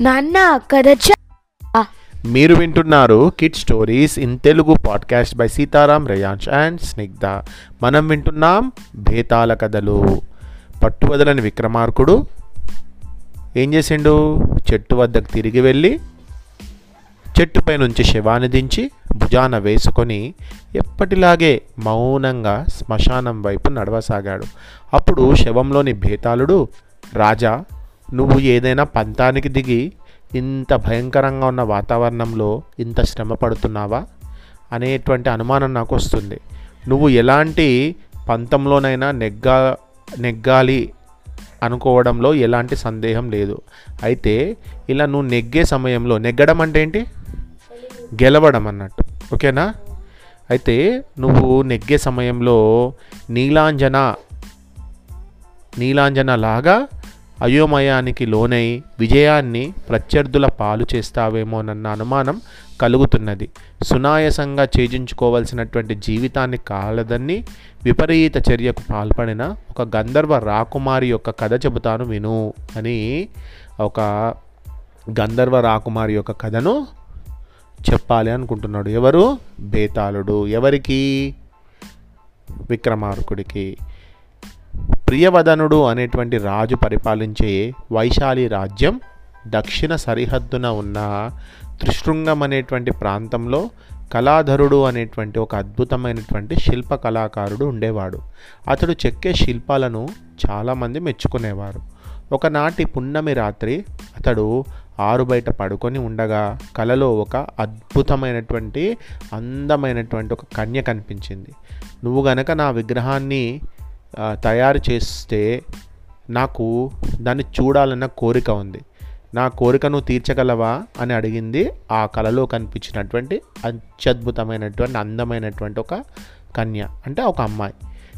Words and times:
నాన్న 0.00 0.60
కథ 0.70 0.98
మీరు 2.26 2.54
వింటున్నారు 2.54 3.32
kid 3.40 3.54
stories 3.54 4.18
in 4.18 4.38
Telugu 4.38 4.74
podcast 4.74 5.36
by 5.36 5.48
Sitaram 5.48 6.06
Reyansh 6.06 6.48
and 6.48 6.80
Snigdha 6.80 7.26
మనం 7.82 8.08
వింటున్నాం 8.08 8.72
భేతాల 8.96 9.54
కథలు. 9.54 10.22
పట్టువదలని 10.82 11.40
విక్రమార్కుడు 11.40 12.26
ఏం 13.56 13.74
చేసిండు? 13.74 14.42
చెట్టు 14.72 14.94
వద్దకు 14.94 15.32
తిరిగి 15.32 15.60
వెళ్ళి 15.60 16.00
చెట్టుపై 17.40 17.76
నుంచి 17.76 18.04
శవాన్ని 18.04 18.48
దించి 18.48 18.90
భుజాన 19.16 19.58
వేసుకొని 19.58 20.34
ఎప్పటిలాగే 20.76 21.62
మౌనంగా 21.78 22.64
శ్మశానం 22.68 23.42
వైపు 23.42 23.70
నడవసాగాడు. 23.70 24.44
అప్పుడు 24.94 25.34
శవంలోని 25.34 25.92
భేతాళుడు 25.92 26.68
రాజా 27.14 27.64
నువ్వు 28.14 28.38
ఏదైనా 28.40 28.84
పంతానికి 28.84 29.48
దిగి 29.48 29.92
ఇంత 30.34 30.74
భయంకరంగా 30.74 31.46
ఉన్న 31.46 31.62
వాతావరణంలో 31.62 32.62
ఇంత 32.78 33.02
శ్రమ 33.02 33.34
పడుతున్నావా? 33.34 34.04
అనేటువంటి 34.72 35.30
అనుమానం 35.30 35.74
నాకు 35.74 35.94
వస్తుంది. 35.94 36.40
నువ్వు 36.88 37.08
ఎలాంటి 37.08 37.96
పంతంలోనైనా 38.28 39.10
నెగ్గా 39.10 39.76
నెగ్గాలి 40.18 40.92
అనుకోవడంలో 41.62 42.34
ఎలాంటి 42.34 42.76
సందేహం 42.76 43.30
లేదు. 43.30 43.60
అయితే 44.02 44.56
ఇలా 44.88 45.06
నువ్వు 45.06 45.28
నెగ్గే 45.28 45.64
సమయంలో 45.64 46.18
నెగ్గడం 46.18 46.60
అంటే 46.60 46.82
ఏంటి? 46.82 47.06
గెలవడం 48.22 48.66
అన్నట్టు. 48.66 49.04
ఓకేనా? 49.34 49.74
అయితే 50.50 51.04
నువ్వు 51.18 51.62
నెగ్గే 51.62 51.98
సమయంలో 51.98 52.92
నీలాంజన 53.30 54.14
నీలాంజన 55.78 56.34
లాగా 56.34 56.86
అయోమయానికి 57.42 58.26
లోనై 58.26 58.82
విజయాన్ని 59.00 59.72
ప్రత్యర్థుల 59.88 60.46
పాలు 60.46 60.86
చేస్తావేమోనన్న 60.94 61.86
అనుమానం 61.86 62.40
కలుగుతున్నది. 62.80 63.48
సునాయసంగా 63.82 64.64
ఛేజించుకోవలసినటువంటి 64.64 65.94
జీవితాన్ని 65.94 66.56
కాలదని 66.56 67.44
విపరీత 67.84 68.36
చర్యకు 68.36 68.82
పాల్పడిన 68.92 69.56
ఒక 69.70 69.96
గంధర్వ 69.96 70.38
రాకుమారి 70.38 71.10
యొక్క 71.10 71.30
కథ 71.30 71.66
చెబుతాను 71.66 72.04
విను 72.04 72.54
అని 72.76 73.28
ఒక 73.80 74.00
గంధర్వ 75.20 75.60
రాకుమారి 75.60 76.14
యొక్క 76.14 76.32
కథను 76.32 76.86
చెప్పాలి 77.92 78.30
అనుకుంటున్నాడు. 78.30 78.88
ఎవరు? 78.88 79.38
బేతాళుడు. 79.60 80.46
ఎవరికి? 80.46 81.34
విక్రమార్కుడికి. 82.70 83.76
ప్రియవదనుడు 85.08 85.84
అనేటువంటి 85.84 86.38
రాజు 86.38 86.76
పరిపాలించే 86.76 87.72
వైశాలి 87.92 88.48
రాజ్యం 88.48 89.00
దక్షిణ 89.46 89.96
సరిహద్దున 89.96 90.66
ఉన్న 90.66 91.30
త్రిశృంగం 91.80 92.42
అనేటువంటి 92.42 92.90
ప్రాంతంలో 92.90 93.70
కళాధరుడు 94.12 94.82
అనేటువంటి 94.82 95.38
ఒక 95.38 95.54
అద్భుతమైనటువంటి 95.54 96.56
శిల్ప 96.56 96.94
కళాకారుడు 96.94 97.64
ఉండేవాడు. 97.64 98.18
అతడు 98.68 98.92
చెక్కే 98.92 99.34
శిల్పాలను 99.34 100.08
చాలామంది 100.50 100.98
మెచ్చుకునేవారు. 100.98 101.80
ఒకనాటి 102.32 102.84
పున్నమి 102.84 103.32
రాత్రి 103.32 103.84
అతడు 104.16 104.64
ఆరు 105.00 105.24
బయట 105.24 105.50
పడుకొని 105.50 105.98
ఉండగా 105.98 106.58
కలలో 106.76 107.14
ఒక 107.14 107.36
అద్భుతమైనటువంటి 107.36 108.96
అందమైనటువంటి 109.32 110.34
ఒక 110.34 110.44
కన్య 110.56 110.82
కనిపించింది. 110.82 111.50
నువ్వు 112.04 112.26
గనక 112.26 112.50
నా 112.50 112.70
విగ్రహాన్ని 112.70 113.60
తయారు 114.34 114.80
చేస్తే 114.90 115.62
నాకు 116.30 116.90
దాన్ని 117.20 117.44
చూడాలన్న 117.44 118.06
కోరిక 118.06 118.50
ఉంది. 118.50 118.80
నా 119.34 119.48
కోరికను 119.48 120.00
తీర్చగలవా 120.00 120.82
అని 121.00 121.14
అడిగింది 121.14 121.70
ఆ 121.92 122.06
కళలో 122.06 122.46
కనిపించినటువంటి 122.46 123.42
అత్యద్భుతమైనటువంటి 123.64 124.98
అందమైనటువంటి 124.98 125.80
ఒక 125.80 125.94
కన్య 126.56 126.88
అంటే 127.06 127.22
ఒక 127.22 127.40
అమ్మాయి. 127.40 127.74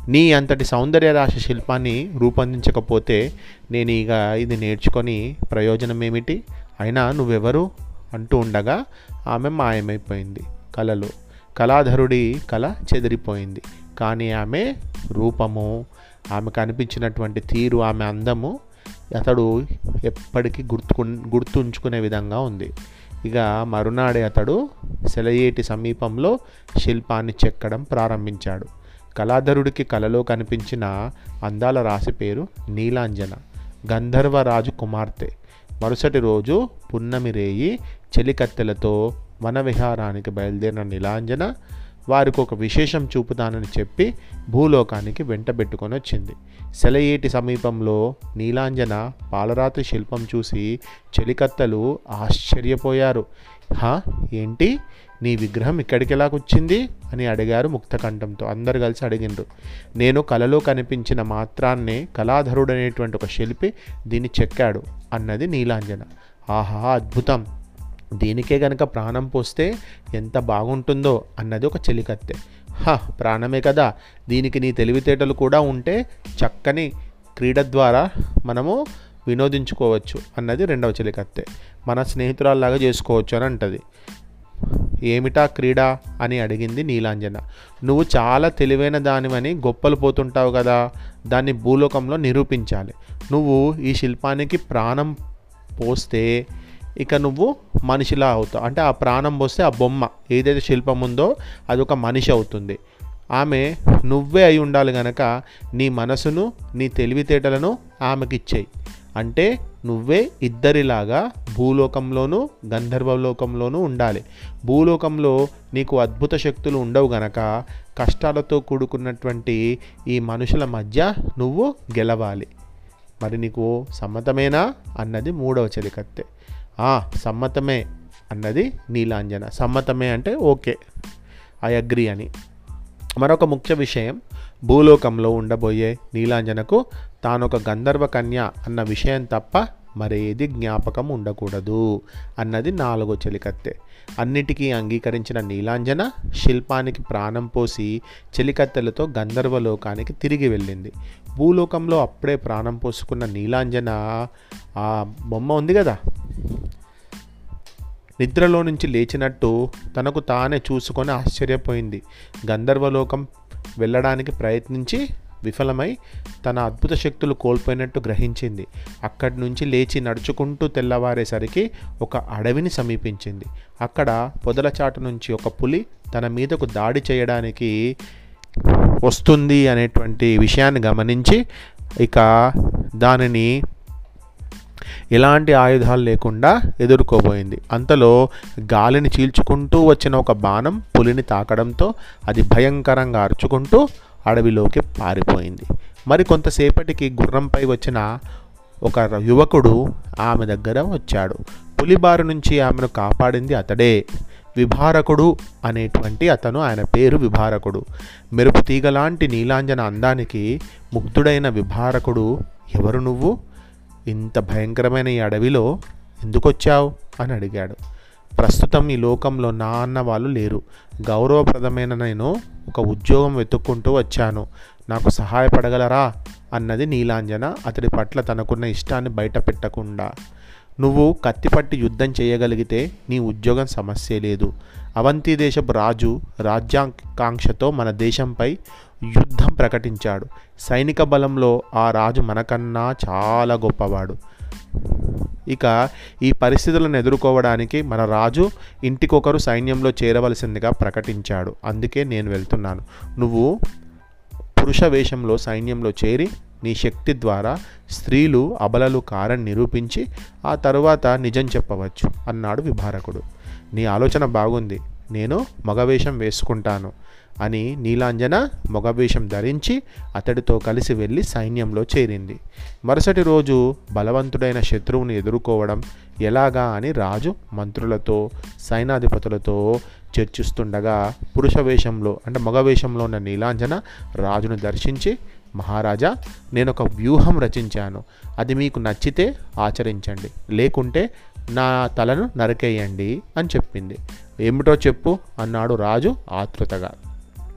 నీ 0.09 0.33
అంతటి 0.33 0.65
సౌందర్య 0.65 1.13
రాశి 1.13 1.41
శిల్పాన్ని 1.41 2.13
రూపొందించకపోతే 2.19 3.33
నేను 3.71 3.91
ఇక 3.91 4.11
ఇది 4.11 4.57
నేర్చుకొని 4.57 5.37
ప్రయోజనం 5.53 6.05
ఏమిటి? 6.05 6.45
అయినా 6.81 7.13
నువ్వెవరు 7.13 7.71
అంటూ 8.15 8.39
ఉండగా 8.39 8.85
ఆమె 9.29 9.49
మాయమైపోయింది. 9.49 10.41
కళలో 10.75 11.09
కళాధరుడి 11.57 12.41
కళ 12.51 12.75
చెదిరిపోయింది. 12.95 13.63
కానీ 13.99 14.33
ఆమె 14.33 14.75
రూపము 15.13 15.85
ఆమె 16.33 16.51
కనిపించినటువంటి 16.51 17.41
తీరు 17.41 17.79
ఆమె 17.79 18.05
అందము 18.05 18.61
అతడు 19.19 19.67
ఎప్పటికీ 20.05 20.63
గుర్తుకు 20.63 21.03
గుర్తుంచుకునే 21.03 22.01
విధంగా 22.01 22.41
ఉంది. 22.41 22.71
ఇక 23.25 23.67
మరునాడే 23.69 24.23
అతడు 24.23 24.71
సెలయేటి 25.07 25.63
సమీపంలో 25.63 26.39
శిల్పాన్ని 26.79 27.35
చెక్కడం 27.47 27.83
ప్రారంభించాడు. 27.83 28.67
కళాధరుడికి 29.17 29.85
కలలో 29.85 30.23
కనిపించిన 30.23 31.11
అందాల 31.45 31.83
రాశి 31.83 32.13
పేరు 32.13 32.49
నీలాంజన 32.69 33.31
గంధర్వరాజు 33.93 34.71
కుమార్తె. 34.71 35.31
మరుసటి 35.83 36.19
రోజు 36.19 36.69
పున్నమి 36.95 37.31
రేయి 37.31 37.79
చెలికత్తెలతో 38.19 39.13
వనవిహారానికి 39.43 40.31
బయలుదేరిన 40.31 40.83
నీలాంజన 40.83 41.55
వారికి 42.09 42.41
ఒక 42.41 42.55
విశేషం 42.55 43.09
చూపుతానని 43.17 43.67
చెప్పి 43.81 44.15
భూలోకానికి 44.49 45.23
వెంటబెట్టుకొని 45.23 45.95
వచ్చింది. 45.95 46.33
సెలయేటి 46.75 47.29
సమీపంలో 47.29 48.15
నీలాంజన 48.37 49.11
పాలరాతి 49.33 49.85
శిల్పం 49.85 50.27
చూసి 50.37 50.81
చెలికత్తలు 51.21 51.99
ఆశ్చర్యపోయారు. 52.11 53.27
హా 53.75 54.03
ఏంటి? 54.33 54.79
నీ 55.23 55.37
విగ్రహం 55.37 55.79
ఇక్కడికి 55.79 56.15
వచ్చింది 56.15 56.89
అని 57.13 57.27
అడిగారు 57.27 57.69
ముక్తకంఠంతో. 57.69 58.47
అందరు 58.47 58.79
కలిసి 58.79 59.05
అడిగిండ్రు. 59.05 59.47
నేను 59.97 60.23
కలలో 60.23 60.59
కనిపించిన 60.59 61.23
మాత్రాన్నే 61.23 62.09
కళాధరుడనేటువంటి 62.17 63.17
ఒక 63.17 63.27
శిల్పి 63.27 63.73
దీన్ని 64.07 64.31
చెక్కాడు 64.43 64.83
అన్నది 65.13 65.47
నీలాంజన. 65.47 66.01
ఆహా 66.51 66.79
అద్భుతం! 66.79 67.58
దీనికే 68.15 68.59
గనక 68.59 68.83
ప్రాణం 68.83 69.27
పోస్తే 69.27 69.75
ఎంత 70.15 70.39
బాగుంటుందో 70.39 71.25
అన్నది 71.39 71.67
ఒక 71.67 71.77
చెలికత్తె. 71.77 72.35
హ 72.71 72.97
ప్రాణమే 73.11 73.61
కదా. 73.61 73.95
దీనికి 74.29 74.61
నీ 74.61 74.73
తెలివితేటలు 74.73 75.33
కూడా 75.33 75.61
ఉంటే 75.61 76.07
చక్కని 76.29 76.93
క్రీడ 77.37 77.61
ద్వారా 77.61 78.11
మనము 78.45 78.87
వినోదించుకోవచ్చు 79.29 80.21
అన్నది 80.39 80.65
రెండవ 80.65 80.91
చెలికత్తె. 80.91 81.45
మన 81.89 82.03
స్నేహితురాల్లాగా 82.03 82.77
చేసుకోవచ్చు 82.77 83.37
అని 83.37 83.45
అంటది. 83.45 83.81
ఏమిటా 85.03 85.47
క్రీడ 85.47 85.81
అని 86.21 86.41
అడిగింది 86.41 86.83
నీలాంజన. 86.83 87.35
నువ్వు 87.85 88.05
చాలా 88.17 88.49
తెలివైన 88.49 88.99
దానివని 88.99 89.55
గొప్పలు 89.55 89.97
పోతుంటావు 89.97 90.53
కదా. 90.53 90.91
దాన్ని 91.27 91.53
భూలోకంలో 91.53 92.17
నిరూపించాలి. 92.17 92.95
నువ్వు 93.33 93.75
ఈ 93.81 93.95
శిల్పానికి 93.95 94.57
ప్రాణం 94.57 95.17
పోస్తే 95.81 96.47
ఇక 96.99 97.15
నువ్వు 97.15 97.57
మనిషిలా 97.85 98.31
అవుతావు. 98.31 98.65
అంటే 98.65 98.81
ఆ 98.81 98.91
ప్రాణం 98.91 99.39
పోస్తే 99.39 99.63
ఆ 99.63 99.69
బొమ్మ 99.69 100.09
ఏదైతే 100.31 100.61
శిల్పం 100.61 101.01
ఉందో 101.01 101.37
అది 101.69 101.81
ఒక 101.81 101.93
మనిషి 101.93 102.33
అవుతుంది. 102.33 102.79
ఆమె 103.31 103.75
నువ్వే 104.05 104.45
అయి 104.45 104.59
ఉండాలి 104.59 104.93
గనక 104.93 105.43
నీ 105.75 105.89
మనసును 105.89 106.53
నీ 106.75 106.89
తెలివితేటలను 106.89 107.79
ఆమెకి 108.03 108.37
ఇచ్చేయి. 108.37 108.67
అంటే 109.17 109.59
నువ్వే 109.87 110.31
ఇద్దరిలాగా 110.43 111.31
భూలోకంలోనూ 111.55 112.49
గంధర్వలోకంలోనూ 112.67 113.81
ఉండాలి. 113.81 114.25
భూలోకంలో 114.65 115.49
నీకు 115.75 116.01
అద్భుత 116.01 116.35
శక్తులు 116.35 116.79
ఉండవు 116.79 117.09
గనక 117.09 117.65
కష్టాలతో 117.99 118.61
కూడుకున్నటువంటి 118.61 119.79
ఈ 120.09 120.19
మనుషుల 120.19 120.65
మధ్య 120.65 121.15
నువ్వు 121.39 121.75
గెలవాలి. 121.99 122.47
మరి 123.23 123.39
నీకు 123.39 123.87
సమ్మతమేనా? 123.91 124.75
అన్నది 124.99 125.31
మూడవ 125.31 125.69
చలికత్తే 125.79 126.25
సమ్మతమే 127.17 127.87
అన్నది 128.33 128.73
నీలాంజన. 128.91 129.49
సమ్మతమే 129.49 130.11
అంటే 130.11 130.35
ఓకే. 130.35 130.77
ఐ 131.65 131.75
అగ్రి 131.75 132.09
అని. 132.09 132.31
మరొక 133.19 133.45
ముఖ్య 133.45 133.75
విషయం 133.75 134.21
భూలోకంలో 134.65 135.31
ఉండబోయే 135.31 135.99
నీలాంజనకు 136.15 136.85
తానొక 137.25 137.69
గంధర్వ 137.69 138.07
కన్య 138.07 138.51
అన్న 138.67 138.83
విషయం 138.83 139.25
తప్ప 139.25 139.67
మరేది 139.97 140.47
జ్ఞాపకం 140.47 141.09
ఉండకూడదు 141.09 142.01
అన్నది 142.39 142.73
నాలుగో 142.73 143.15
చెలికత్తె. 143.15 143.75
అన్నిటికీ 144.19 144.71
అంగీకరించిన 144.71 145.41
నీలాంజన 145.41 146.11
శిల్పానికి 146.35 147.03
ప్రాణం 147.03 147.47
పోసి 147.47 148.01
చెలికత్తెలతో 148.41 149.09
గంధర్వలోకానికి 149.19 150.13
తిరిగి 150.13 150.49
వెళ్ళింది. 150.49 150.93
భూలోకంలో 151.37 152.03
అప్పుడే 152.03 152.37
ప్రాణం 152.37 152.77
పోసుకున్న 152.77 153.25
నీలాంజన 153.25 153.87
ఆ 154.77 155.15
బొమ్మ 155.27 155.53
ఉంది 155.53 155.75
కదా 155.75 155.97
నిద్రలో 158.21 158.63
నుంచి 158.63 158.87
లేచినట్టు 158.87 159.71
తనకు 159.97 160.21
తానే 160.21 160.57
చూసుకొని 160.57 161.11
ఆశ్చర్యపోయింది. 161.11 162.03
గంధర్వలోకం 162.51 163.27
వెళ్ళడానికి 163.79 164.33
ప్రయత్నించి 164.33 165.09
విఫలమై 165.45 165.97
తన 166.47 166.59
అద్భుత 166.59 166.93
శక్తులు 166.93 167.35
కోల్పోయినట్టు 167.35 167.99
గ్రహించింది. 167.99 168.67
అక్కడి 169.05 169.41
నుంచి 169.41 169.65
లేచి 169.65 170.01
నడుచుకుంటూ 170.01 170.69
తెల్లవారేసరికి 170.69 171.71
ఒక 172.03 172.17
అడవిని 172.17 172.71
సమీపించింది. 172.71 173.45
అక్కడ 173.81 174.31
పొదలచాటు 174.47 175.01
నుంచి 175.01 175.33
ఒక 175.33 175.63
పులి 175.63 175.87
తన 176.15 176.27
మీదకు 176.27 176.67
దాడి 176.67 177.03
చేయడానికి 177.11 177.97
వస్తుంది 179.05 179.69
అనేటువంటి 179.69 180.39
విషయాన్ని 180.39 180.81
గమనించి 180.81 181.47
ఇక 182.01 182.53
దానిని 182.97 183.63
ఎలాంటి 185.13 185.53
ఆయుధాలు 185.53 186.03
లేకుండా 186.03 186.61
ఎదుర్కోబోయింది. 186.81 187.61
అంతలో 187.73 188.29
గాలిని 188.61 189.11
చీల్చుకుంటూ 189.21 189.85
వచ్చిన 189.85 190.17
ఒక 190.17 190.33
బాణం 190.33 190.83
పులిని 190.99 191.23
తాకడంతో 191.23 191.95
అది 192.29 192.43
భయంకరంగా 192.43 193.23
అరుచుకుంటూ 193.23 193.89
అడవిలోకి 194.27 194.81
పారిపోయింది. 194.81 195.75
మరి 196.09 196.25
కొంతసేపటికి 196.25 197.11
గుర్రంపై 197.11 197.65
వచ్చిన 197.65 198.19
ఒక 198.83 198.99
యువకుడు 198.99 199.89
ఆమె 200.21 200.47
దగ్గర 200.47 200.81
వచ్చాడు. 200.81 201.37
పులి 201.83 201.97
బారి 201.97 202.25
నుంచి 202.25 202.61
ఆమెను 202.61 202.87
కాపాడింది 202.87 203.55
అతడే. 203.55 204.05
విభారకుడు 204.57 205.37
అనేటువంటి 205.65 206.29
అతను 206.29 206.61
ఆయన 206.61 206.83
పేరు 206.83 207.17
విభారకుడు. 207.17 207.85
మెరుపు 208.33 208.61
తీగలాంటి 208.61 209.29
నీలాంజన 209.29 209.81
అందానికి 209.81 210.61
ముగ్ధుడైన 210.95 211.49
విభారకుడు 211.49 212.39
ఎవరు 212.75 212.99
నువ్వు? 212.99 213.39
ఇంత 214.11 214.39
భయంకరమైన 214.39 215.09
ఈ 215.09 215.21
అడవిలో 215.21 215.79
ఎందుకు 216.25 216.49
వచ్చావు 216.49 216.93
అని 217.21 217.33
అడిగాడు. 217.33 217.77
ప్రస్తుతం 218.37 218.89
ఈ 218.89 218.97
లోకంలో 218.97 219.51
నా 219.51 219.67
అన్న 219.67 220.01
వాళ్ళు 220.01 220.29
లేరు. 220.29 220.63
గౌరవప్రదమైన 221.09 221.95
నేను 221.95 222.37
ఒక 222.69 222.81
ఉద్యోగం 222.81 223.37
వెతుక్కుంటూ 223.37 223.93
వచ్చాను. 223.93 224.47
నాకు 224.89 225.11
సహాయపడగలరా? 225.11 226.13
అన్నది 226.55 226.87
నీలాంజన 226.87 227.55
అతడి 227.67 227.89
పట్ల 227.89 228.21
తనకున్న 228.21 228.65
ఇష్టాన్ని 228.65 229.11
బయట 229.11 229.39
పెట్టకుండా 229.39 230.13
నువ్వు 230.81 231.17
కత్తిపట్టి 231.25 231.77
యుద్ధం 231.77 232.15
చేయగలిగితే 232.21 232.91
నీ 233.11 233.19
ఉద్యోగం 233.19 233.67
సమస్య 233.67 234.21
లేదు. 234.21 234.53
అవంతి 234.97 235.37
దేశపు 235.37 235.73
రాజు 235.73 236.21
రాజ్యాకాంక్షతో 236.41 237.71
మన 237.71 237.91
దేశంపై 237.91 238.59
యుద్ధం 239.05 239.55
ప్రకటించాడు. 239.55 240.27
సైనిక 240.61 241.03
బలంలో 241.03 241.63
ఆ 241.75 241.91
రాజు 241.91 242.21
మనకన్నా 242.21 242.95
చాలా 243.09 243.55
గొప్పవాడు. 243.55 244.17
ఇక 245.49 245.89
ఈ 246.23 246.33
పరిస్థితులను 246.33 246.97
ఎదుర్కోవడానికి 246.97 247.83
మన 247.83 248.05
రాజు 248.05 248.51
ఇంటికొకరు 248.85 249.39
సైన్యంలో 249.39 249.91
చేరవలసిందిగా 249.91 250.71
ప్రకటించాడు. 250.71 251.57
అందుకే 251.65 252.05
నేను 252.05 252.31
వెళ్తున్నాను. 252.31 252.81
నువ్వు 253.19 253.61
పురుష 254.63 254.85
వేషంలో 254.85 255.39
సైన్యంలో 255.39 255.91
చేరి 255.91 256.29
నీ 256.65 256.75
శక్తి 256.75 257.13
ద్వారా 257.13 257.59
స్త్రీలు 257.91 258.59
అబలలు 258.61 258.99
కారని 258.99 259.45
నిరూపించి 259.45 260.07
ఆ 260.47 260.55
తరువాత 260.55 261.07
నిజం 261.07 261.47
చెప్పవచ్చు 261.47 262.29
అన్నాడు 262.29 262.63
విభారకుడు. 262.63 263.23
నీ 263.75 263.85
ఆలోచన 263.85 264.25
బాగుంది. 264.25 264.81
నేను 265.11 265.47
మగవేషం 265.67 266.19
వేసుకుంటాను 266.19 266.93
అని 267.43 267.77
నీలాంజన 267.77 268.49
మగవేషం 268.71 269.29
ధరించి 269.29 269.83
అతడితో 270.17 270.59
కలిసి 270.59 270.95
వెళ్ళి 270.95 271.23
సైన్యంలో 271.23 271.83
చేరింది. 271.83 272.39
మరుసటి 272.85 273.23
రోజు 273.23 273.75
బలవంతుడైన 273.93 274.61
శత్రువుని 274.61 275.19
ఎదుర్కోవడం 275.19 275.83
ఎలాగా 276.21 276.65
అని 276.65 276.93
రాజు 276.93 277.35
మంత్రులతో 277.53 278.31
సైనాధిపతులతో 278.61 279.81
చర్చిస్తుండగా 280.21 281.15
పురుష 281.37 281.59
వేషంలో 281.59 282.21
అంటే 282.27 282.41
మగవేషంలో 282.41 283.05
ఉన్న 283.05 283.19
నీలాంజన 283.19 283.81
రాజును 284.15 284.57
దర్శించి 284.57 285.19
మహారాజా 285.57 286.17
నేను 286.53 286.71
ఒక 286.71 286.83
వ్యూహం 286.83 287.39
రచించాను. 287.39 288.05
అది 288.39 288.55
మీకు 288.55 288.79
నచ్చితే 288.79 289.39
ఆచరించండి. 289.61 290.55
లేకుంటే 290.55 291.11
నా 291.51 291.87
తలను 291.87 292.31
నరికేయండి 292.37 293.23
అని 293.37 293.49
చెప్పింది. 293.57 293.97
ఏమిటో 294.41 294.75
చెప్పు 294.75 295.19
అన్నాడు 295.39 295.75
రాజు 295.75 296.17
ఆతృతగా 296.33 296.91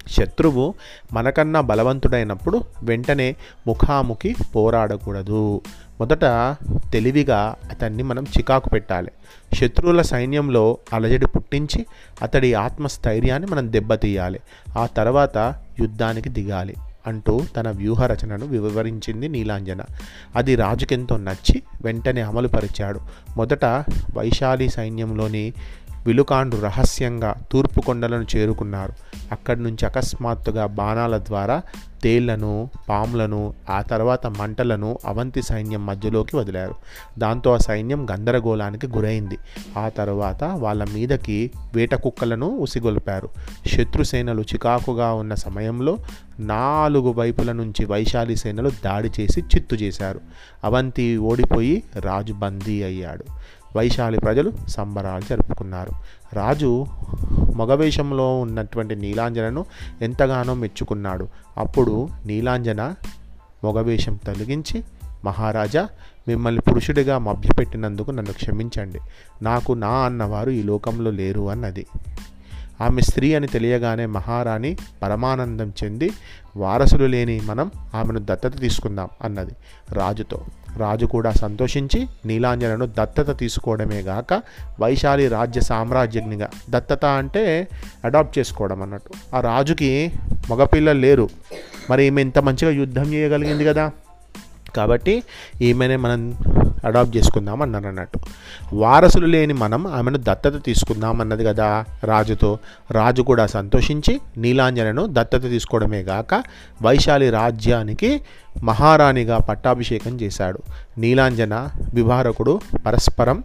శత్రువు 0.07 0.73
మనకన్నా 1.13 1.61
బలవంతుడైనప్పుడు 1.61 2.61
వెంటనే 2.83 3.35
ముఖాముఖి 3.67 4.35
పోరాడకూడదు. 4.55 5.61
మొదట 5.99 6.25
తెలివిగా 6.93 7.55
అతన్ని 7.69 8.03
మనం 8.03 8.23
చికాకు 8.23 8.69
పెట్టాలి. 8.69 9.11
శత్రువుల 9.53 10.01
సైన్యంలో 10.01 10.77
అలజడి 10.93 11.27
పుట్టించి 11.27 11.85
అతడి 12.21 12.53
ఆత్మస్థైర్యాన్ని 12.53 13.51
మనం 13.51 13.71
దెబ్బతీయాలి. 13.71 14.39
ఆ 14.77 14.85
తర్వాత 14.85 15.55
యుద్ధానికి 15.79 16.29
దిగాలి. 16.29 16.75
అంటూ 17.07 17.41
తన 17.55 17.69
వ్యూహ 17.69 18.05
రచనను 18.05 18.45
వివరించింది 18.45 19.27
నీలాంజన. 19.27 19.81
అది 20.35 20.55
రాజుకెంతో 20.55 21.17
నచ్చి 21.17 21.63
వెంటనే 21.83 22.21
అమలుపరిచాడు. 22.21 22.99
మొదట 23.37 23.65
వైశాలి 24.13 24.69
సైన్యంలోని 24.69 25.53
విలుకాండు 26.05 26.57
రహస్యంగా 26.57 27.35
తూర్పు 27.51 27.81
కొండలను 27.81 28.25
చేరుకున్నారు. 28.35 28.93
అక్కడి 29.31 29.63
నుంచి 29.63 29.85
అకస్మాత్తుగా 29.85 30.65
బాణాల 30.65 31.17
ద్వారా 31.17 31.61
తేళ్ళను 32.03 32.69
పాములను 32.89 33.53
ఆ 33.69 33.81
తర్వాత 33.81 34.27
మంటలను 34.27 34.97
అవంతి 35.05 35.41
సైన్యం 35.41 35.85
మధ్యలోకి 35.85 36.35
వదిలారు. 36.35 36.75
దాంతో 37.17 37.53
ఆ 37.53 37.57
సైన్యం 37.57 38.07
గందరగోళానికి 38.11 38.87
గురైంది. 38.87 39.37
ఆ 39.77 39.89
తర్వాత 39.89 40.43
వాళ్ళ 40.43 40.83
మీదకి 40.83 41.51
వేట 41.75 41.95
కుక్కలను 41.95 42.47
ఉసిగొల్పారు. 42.47 43.29
శత్రుసేనలు 43.67 44.41
చికాకుగా 44.41 45.13
ఉన్న 45.13 45.33
సమయంలో 45.33 45.97
నాలుగు 46.39 47.11
వైపుల 47.11 47.51
నుంచి 47.51 47.85
వైశాలి 47.85 48.35
సేనలు 48.35 48.69
దాడి 48.69 49.11
చేసి 49.19 49.41
చిత్తు 49.41 49.75
చేశారు. 49.75 50.21
అవంతి 50.63 51.17
ఓడిపోయి 51.17 51.83
రాజు 51.99 52.33
బందీ 52.33 52.83
అయ్యాడు. 52.83 53.25
వైశాలి 53.75 54.19
ప్రజలు 54.19 54.53
సంబరాలు 54.67 55.21
జరుపుకున్నారు. 55.29 55.91
రాజు 56.33 56.85
మగవేషంలో 57.55 58.39
ఉన్నటువంటి 58.39 58.95
నీలాంజనను 58.95 59.65
ఎంతగానో 60.01 60.53
మెచ్చుకున్నాడు. 60.53 61.27
అప్పుడు 61.57 62.09
నీలాంజన 62.25 62.95
మగవేషం 63.65 64.15
తొలగించి 64.15 64.83
మహారాజా 65.25 65.89
మిమ్మల్ని 66.27 66.61
పురుషుడిగా 66.61 67.17
మభ్యపెట్టినందుకు 67.17 68.11
నన్ను 68.11 68.33
క్షమించండి. 68.33 68.99
నాకు 69.41 69.73
నా 69.73 69.89
అన్నవారు 69.89 70.49
ఈ 70.49 70.63
లోకంలో 70.63 71.11
లేరు 71.11 71.49
అన్నది. 71.49 71.85
ఆమె 72.81 73.01
స్త్రీ 73.01 73.33
అని 73.33 73.47
తెలియగానే 73.47 74.05
మహారాణి 74.05 74.77
పరమానందం 75.03 75.73
చెంది 75.83 76.11
వారసులు 76.57 77.05
లేని 77.05 77.41
మనం 77.43 77.71
ఆమెను 77.95 78.19
దత్తత 78.19 78.59
తీసుకుందాం 78.59 79.09
అన్నది 79.21 79.51
రాజుతో. 79.91 80.45
రాజు 80.77 81.05
కూడా 81.05 81.31
సంతోషించి 81.31 82.07
నీలాంజనను 82.25 82.85
దత్తత 82.85 83.39
తీసుకోవడమే 83.39 84.01
గాక 84.01 84.41
వైశాలి 84.79 85.27
రాజ్య 85.27 85.61
సామ్రాజ్యజ్ఞిగా 85.61 86.49
దత్తత 86.69 87.05
అంటే 87.05 87.67
అడాప్ట్ 88.05 88.39
చేసుకోవడం 88.39 88.81
అన్నట్టు. 88.81 89.35
ఆ 89.35 89.41
రాజుకి 89.41 90.11
మగపిల్లలు 90.51 90.99
లేరు. 90.99 91.29
మరి 91.89 92.03
ఈమె 92.03 92.21
ఇంత 92.21 92.39
మంచిగా 92.39 92.71
యుద్ధం 92.71 93.13
చేయగలిగింది 93.13 93.65
కదా. 93.65 93.91
కాబట్టి 94.75 95.23
ఈమెనే 95.61 95.95
మనం 95.95 96.33
అడాప్ట్ 96.85 97.17
చేసుకుందాం 97.17 97.61
అన్నారు 97.61 97.87
అన్నట్టు. 97.87 98.19
వారసులు 98.73 99.25
లేని 99.25 99.53
మనం 99.53 99.87
ఆమెను 99.87 100.17
దత్తత 100.17 100.63
తీసుకుందాం 100.65 101.21
అన్నది 101.21 101.43
కదా 101.43 101.85
రాజుతో. 102.03 102.59
రాజు 102.91 103.21
కూడా 103.21 103.47
సంతోషించి 103.47 104.21
నీలాంజనను 104.37 105.07
దత్తత 105.11 105.41
తీసుకోవడమే 105.41 105.99
గాక 106.01 106.43
వైశాలి 106.81 107.29
రాజ్యానికి 107.29 108.21
మహారాణిగా 108.63 109.37
పట్టాభిషేకం 109.37 110.21
చేశాడు. 110.21 110.59
నీలాంజన 110.97 111.69
విభారకుడు 111.93 112.61
పరస్పరం 112.85 113.43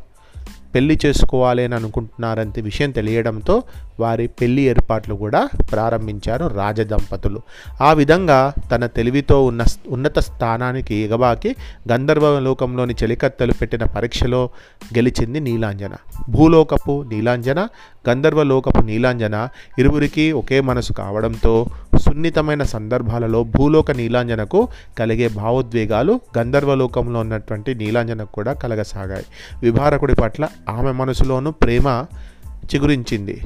పెళ్ళి 0.74 0.98
చేసుకోవాలి 1.06 1.64
అని 1.64 1.74
అనుకుంటున్నారంటే 1.74 2.60
విషయం 2.60 2.90
తెలియడంతో 2.90 3.62
వారి 4.00 4.26
పెళ్ళి 4.26 4.62
ఏర్పాట్లు 4.62 5.14
కూడా 5.14 5.48
ప్రారంభించారు 5.72 6.46
రాజదంపతులు. 6.46 7.40
ఆ 7.80 7.92
విధంగా 7.92 8.52
తన 8.72 8.86
తెలివితో 8.86 9.44
ఉన్న 9.44 9.64
ఉన్నత 9.88 10.18
స్థానానికి 10.18 10.94
ఎగబాకి 10.94 11.56
గంధర్వలోకంలోని 11.92 12.94
చెలికత్తలు 13.02 13.52
పెట్టిన 13.52 13.84
పరీక్షలో 13.84 14.50
గెలిచింది 14.96 15.40
నీలాంజన. 15.40 15.90
భూలోకపు 16.30 17.04
నీలాంజన 17.12 17.68
గంధర్వలోకపు 18.08 18.82
నీలాంజన 18.82 19.48
ఇరువురికి 19.78 20.32
ఒకే 20.32 20.60
మనసు 20.60 20.92
కావడంతో 20.92 21.66
సున్నితమైన 21.98 22.62
సందర్భాలలో 22.62 23.44
భూలోక 23.44 23.90
నీలాంజనకు 23.90 24.68
కలిగే 24.98 25.28
భావోద్వేగాలు 25.28 26.20
గంధర్వలోకంలో 26.38 27.20
ఉన్నటువంటి 27.20 27.74
నీలాంజనకు 27.74 28.32
కూడా 28.32 28.52
కలగసాగాయి. 28.52 29.24
విభారకుడి 29.62 30.14
పట్ల 30.14 30.48
ఆమె 30.68 30.92
మనసులోనూ 30.92 31.50
ప్రేమ 31.50 32.04
చిగురించింది. 32.74 33.40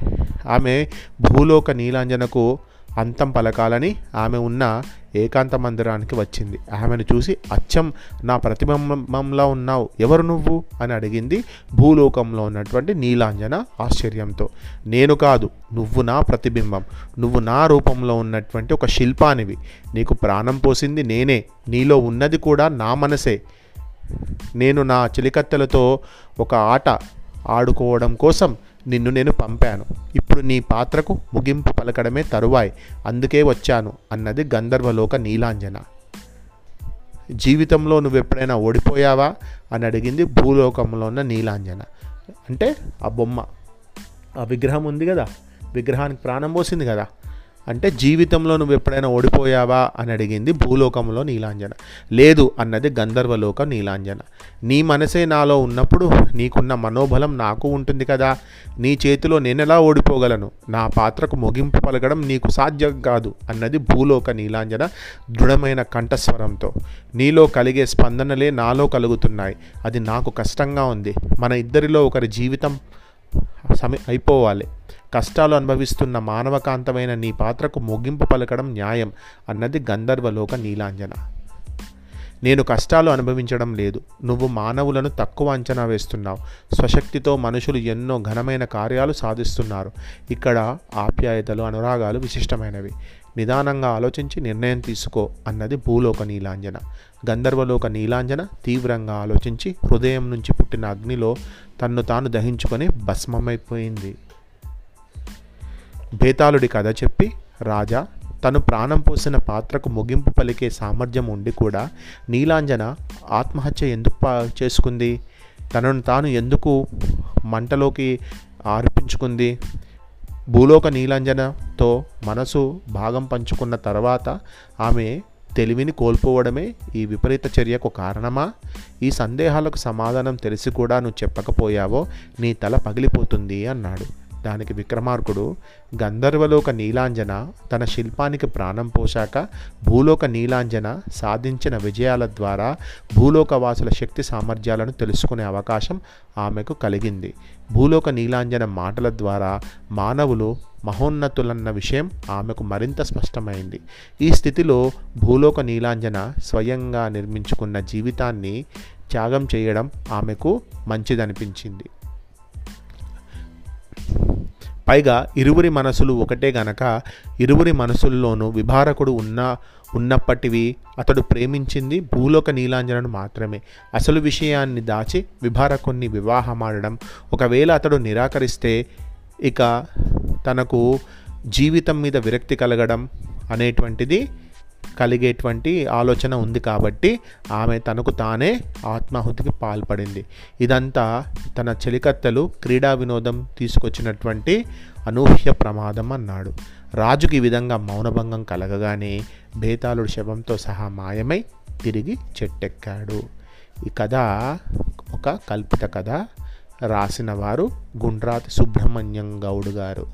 ఆమె 0.48 0.86
భూలోక 1.20 1.70
నీలాంజనకు 1.70 2.58
అంతం 2.98 3.30
పలకాలని 3.30 3.96
ఆమె 4.14 4.38
ఉన్న 4.38 4.82
ఏకాంత 5.16 5.54
మందిరానికి 5.54 6.14
వచ్చింది. 6.14 6.58
ఆమెను 6.72 7.04
చూసి 7.14 7.36
అచ్చం 7.52 7.92
నా 8.24 8.36
ప్రతిబింబంలో 8.36 9.48
ఉన్నావు. 9.48 9.88
ఎవరు 10.00 10.22
నువ్వు? 10.22 10.64
అని 10.82 10.92
అడిగింది 10.92 11.44
భూలోకంలో 11.74 12.42
ఉన్నటువంటి 12.42 12.94
నీలాంజన 12.94 13.64
ఆశ్చర్యంతో. 13.80 14.48
నేను 14.86 15.14
కాదు 15.14 15.50
నువ్వు 15.74 16.02
నా 16.02 16.20
ప్రతిబింబం. 16.20 16.84
నువ్వు 17.18 17.40
నా 17.40 17.66
రూపంలో 17.66 18.16
ఉన్నటువంటి 18.16 18.74
ఒక 18.74 18.86
శిల్పానివి. 18.86 19.56
నీకు 19.94 20.14
ప్రాణం 20.14 20.58
పోసింది 20.58 21.02
నేనే. 21.02 21.44
నీలో 21.68 21.98
ఉన్నది 21.98 22.38
కూడా 22.38 22.68
నా 22.68 22.94
మనసే. 22.94 23.42
నేను 24.54 24.82
నా 24.82 25.06
చిలికత్తెలతో 25.06 25.98
ఒక 26.40 26.54
ఆట 26.54 26.88
ఆడుకోవడం 27.48 28.14
కోసం 28.14 28.56
నిన్ను 28.86 29.10
నేను 29.10 29.32
పంపాను. 29.32 29.84
ఇప్పుడు 30.14 30.40
నీ 30.40 30.60
పాత్రకు 30.60 31.20
ముగింపు 31.34 31.72
పలకడమే 31.72 32.22
తరువాయి. 32.22 32.72
అందుకే 33.06 33.42
వచ్చాను 33.42 33.92
అన్నది 34.12 34.48
గంధర్వలోక 34.54 35.16
నీలాంజన. 35.16 35.76
జీవితంలో 37.32 38.00
నువ్వు 38.00 38.18
ఎప్పుడైనా 38.18 38.56
ఓడిపోయావా? 38.56 39.34
అని 39.72 39.86
అడిగింది 39.86 40.24
భూలోకంలో 40.24 41.06
ఉన్న 41.06 41.22
నీలాంజన. 41.22 41.82
అంటే 42.50 42.76
ఆ 43.04 43.08
బొమ్మ. 43.08 43.44
ఆ 44.38 44.44
విగ్రహం 44.44 44.84
ఉంది 44.84 45.06
కదా. 45.06 45.26
విగ్రహానికి 45.74 46.22
ప్రాణం 46.22 46.52
పోసింది 46.52 46.86
కదా. 46.86 47.06
అంటే 47.70 47.90
జీవితంలో 47.90 48.56
నువ్వు 48.56 48.74
ఎప్పుడైనా 48.74 49.08
ఓడిపోయావా 49.08 49.90
అని 49.98 50.12
అడిగింది 50.12 50.52
భూలోకంలో 50.52 51.22
నీలాంజన. 51.22 51.70
లేదు 52.12 52.50
అన్నది 52.58 52.94
గంధర్వలోక 53.00 53.62
నీలాంజన. 53.62 54.18
నీ 54.62 54.82
మనసే 54.82 55.24
నాలో 55.24 55.62
ఉన్నప్పుడు 55.62 56.10
నీకున్న 56.34 56.74
మనోబలం 56.74 57.38
నాకు 57.38 57.68
ఉంటుంది 57.68 58.04
కదా. 58.04 58.36
నీ 58.78 58.98
చేతిలో 59.06 59.38
నేనెలా 59.38 59.80
ఓడిపోగలను? 59.80 60.50
నా 60.68 60.86
పాత్రకు 60.86 61.36
ముగింపు 61.36 61.80
పలకడం 61.80 62.28
నీకు 62.28 62.48
సాధ్యం 62.48 63.00
కాదు 63.00 63.34
అన్నది 63.50 63.78
భూలోక 63.78 64.30
నీలాంజన 64.30 64.86
దృఢమైన 65.30 65.82
కంఠస్వరంతో. 65.82 66.72
నీలో 67.14 67.46
కలిగే 67.46 67.86
స్పందనలే 67.86 68.50
నాలో 68.50 68.86
కలుగుతున్నాయి. 68.86 69.56
అది 69.84 70.00
నాకు 70.00 70.30
కష్టంగా 70.30 70.84
ఉంది. 70.84 71.14
మన 71.40 71.52
ఇద్దరిలో 71.52 72.06
ఒకరి 72.06 72.28
జీవితం 72.28 72.78
సమి 73.74 73.98
అయిపోవాలి. 74.08 74.64
కష్టాలు 75.14 75.54
అనుభవిస్తున్న 75.54 76.18
మానవకాంతమైన 76.18 77.14
నీ 77.14 77.32
పాత్రకు 77.32 77.80
ముగింపు 77.80 78.24
పలకడం 78.24 78.72
న్యాయం 78.72 79.12
అన్నది 79.48 79.84
గంధర్వలోక 79.90 80.54
నీలాంజన. 80.54 81.10
నేను 82.42 82.62
కష్టాలు 82.62 83.10
అనుభవించడం 83.10 83.74
లేదు. 83.74 84.00
నువ్వు 84.24 84.48
మానవులను 84.48 85.08
తక్కువ 85.08 85.52
అంచనా 85.52 85.84
వేస్తున్నావు. 85.84 86.38
స్వశక్తితో 86.74 87.36
మనుషులు 87.36 87.76
ఎన్నో 87.76 88.22
ఘనమైన 88.22 88.64
కార్యాలు 88.64 89.12
సాధిస్తున్నారు. 89.12 89.92
ఇక్కడ 90.30 90.78
ఆప్యాయతలు 90.96 91.62
అనురాగాలు 91.62 92.18
విశిష్టమైనవి. 92.18 92.90
నిదానంగా 93.36 93.88
ఆలోచించి 93.88 94.40
నిర్ణయం 94.40 94.80
తీసుకో 94.80 95.30
అన్నది 95.48 95.76
భూలోక 95.76 96.22
నీలాంజన. 96.22 96.74
గంధర్వలోక 97.30 97.86
నీలాంజన 97.86 98.46
తీవ్రంగా 98.64 99.14
ఆలోచించి 99.14 99.74
హృదయం 99.90 100.30
నుంచి 100.30 100.52
పుట్టిన 100.52 100.86
అగ్నిలో 100.86 101.36
తన్ను 101.82 102.02
తాను 102.02 102.28
దహించుకొని 102.28 102.88
భస్మమైపోయింది. 102.88 104.14
బేతాళుడి 106.14 106.68
కథ 106.68 106.86
చెప్పి 106.86 107.32
రాజా 107.62 108.06
తను 108.44 108.58
ప్రాణం 108.58 109.00
పోసిన 109.00 109.36
పాత్రకు 109.36 109.88
ముగింపు 109.88 110.30
పలికే 110.30 110.70
సామర్థ్యం 110.70 111.26
ఉండి 111.26 111.52
కూడా 111.52 111.88
నీలాంజన 112.30 112.94
ఆత్మహత్య 113.30 113.86
ఎందుకు 113.86 114.14
పా 114.24 114.50
చేసుకుంది? 114.62 115.20
తనను 115.74 116.02
తాను 116.02 116.26
ఎందుకు 116.26 116.86
మంటలోకి 117.44 118.18
ఆర్పించుకుంది? 118.66 119.58
భూలోక 120.48 120.86
నీలాంజనతో 120.86 122.04
మనసు 122.24 122.80
భాగం 122.90 123.24
పంచుకున్న 123.24 123.76
తర్వాత 123.76 124.28
ఆమె 124.80 125.20
తెలివిని 125.56 125.92
కోల్పోవడమే 125.92 126.74
ఈ 126.96 127.06
విపరీత 127.06 127.60
చర్యకు 127.60 127.88
కారణమా? 127.88 128.52
ఈ 129.02 129.10
సందేహాలకు 129.10 129.76
సమాధానం 129.76 130.36
తెలిసి 130.36 130.70
కూడా 130.70 131.00
నువ్వు 131.00 131.24
చెప్పకపోయావో 131.24 132.06
నీ 132.40 132.52
తల 132.52 132.76
పగిలిపోతుంది 132.76 133.66
అన్నాడు. 133.66 134.19
దానికి 134.42 134.74
విక్రమార్కుడు 134.74 135.56
గంధర్వలోక 136.02 136.70
నీలాంజన 136.70 137.48
తన 137.72 137.84
శిల్పానికి 137.84 138.46
ప్రాణం 138.46 138.88
పోశాక 138.88 139.46
భూలోక 139.84 140.24
నీలాంజన 140.24 141.00
సాధించిన 141.12 141.76
విజయాల 141.76 142.26
ద్వారా 142.26 142.76
భూలోకవాసుల 143.18 143.88
శక్తి 143.88 144.22
సామర్థ్యాలను 144.22 144.92
తెలుసుకునే 144.92 145.42
అవకాశం 145.42 146.00
ఆమెకు 146.38 146.74
కలిగింది. 146.74 147.34
భూలోక 147.72 148.08
నీలాంజన 148.08 148.64
మాటల 148.64 149.10
ద్వారా 149.10 149.60
మానవులు 149.90 150.56
మహోన్నతులన్న 150.84 151.70
విషయం 151.70 152.10
ఆమెకు 152.30 152.64
మరింత 152.64 153.02
స్పష్టమైంది. 153.02 153.80
ఈ 154.20 154.30
స్థితిలో 154.32 154.90
భూలోక 155.24 155.60
నీలాంజన 155.60 156.32
స్వయంగా 156.44 157.08
నిర్మించుకున్న 157.08 157.80
జీవితాన్ని 157.80 158.64
త్యాగం 159.10 159.46
చేయడం 159.54 159.90
ఆమెకు 160.12 160.60
మంచిదనిపించింది. 160.88 161.84
పైగా 164.90 165.26
ఇరువురి 165.36 165.68
మనసులు 165.68 166.12
ఒకటే 166.12 166.50
గనక 166.50 167.00
ఇరువురి 167.40 167.72
మనసుల్లోనూ 167.72 168.48
విభారకుడు 168.48 169.12
ఉన్న 169.12 169.56
ఉన్నప్పటివి 169.94 170.76
అతడు 170.98 171.20
ప్రేమించింది 171.20 172.00
భూలోక 172.00 172.50
నీలాంజనను 172.50 173.08
మాత్రమే. 173.08 173.60
అసలు 173.94 174.20
విషయాన్ని 174.20 174.80
దాచి 174.80 175.24
విభారకుణ్ణి 175.42 176.08
వివాహమాడడం. 176.08 176.98
ఒకవేళ 177.32 177.72
అతడు 177.72 177.96
నిరాకరిస్తే 177.96 178.86
ఇక 179.40 179.84
తనకు 180.46 180.98
జీవితం 181.46 182.02
మీద 182.02 182.16
విరక్తి 182.16 182.56
కలగడం 182.56 183.08
అనేటువంటిది 183.50 184.28
కలిగేటువంటి 184.98 185.86
ఆలోచన 185.86 186.34
ఉంది 186.34 186.60
కాబట్టి 186.60 187.20
ఆమె 187.52 187.78
తనకు 187.78 188.10
తానే 188.10 188.60
ఆత్మాహుతికి 188.86 189.50
పాల్పడింది. 189.50 190.26
ఇదంతా 190.60 191.24
తన 191.58 191.68
చెలికత్తెలు 191.68 192.52
క్రీడా 192.62 192.94
వినోదం 192.94 193.46
తీసుకొచ్చినటువంటి 193.58 194.64
అనూహ్య 195.06 195.52
ప్రమాదం 195.52 196.12
అన్నాడు. 196.12 196.52
రాజుకి 196.94 197.36
ఈ 197.36 197.40
విధంగా 197.40 197.76
మౌనభంగం 197.76 198.42
కలగగానే 198.42 199.22
బేతాళుడు 199.56 200.08
శవంతో 200.08 200.56
సహా 200.56 200.88
మాయమై 200.88 201.44
తిరిగి 201.82 202.16
చెట్టెక్కాడు. 202.42 203.22
ఈ 203.86 203.90
కథ 203.98 204.14
ఒక 205.14 205.38
కల్పిత 205.50 205.94
కథ. 205.94 206.08
రాసిన 206.86 207.32
వారు 207.32 207.68
గుండ్రాతి 208.04 208.50
సుబ్రహ్మణ్యం 208.50 209.44
గౌడ్ 209.44 209.68
గారు. 209.68 210.06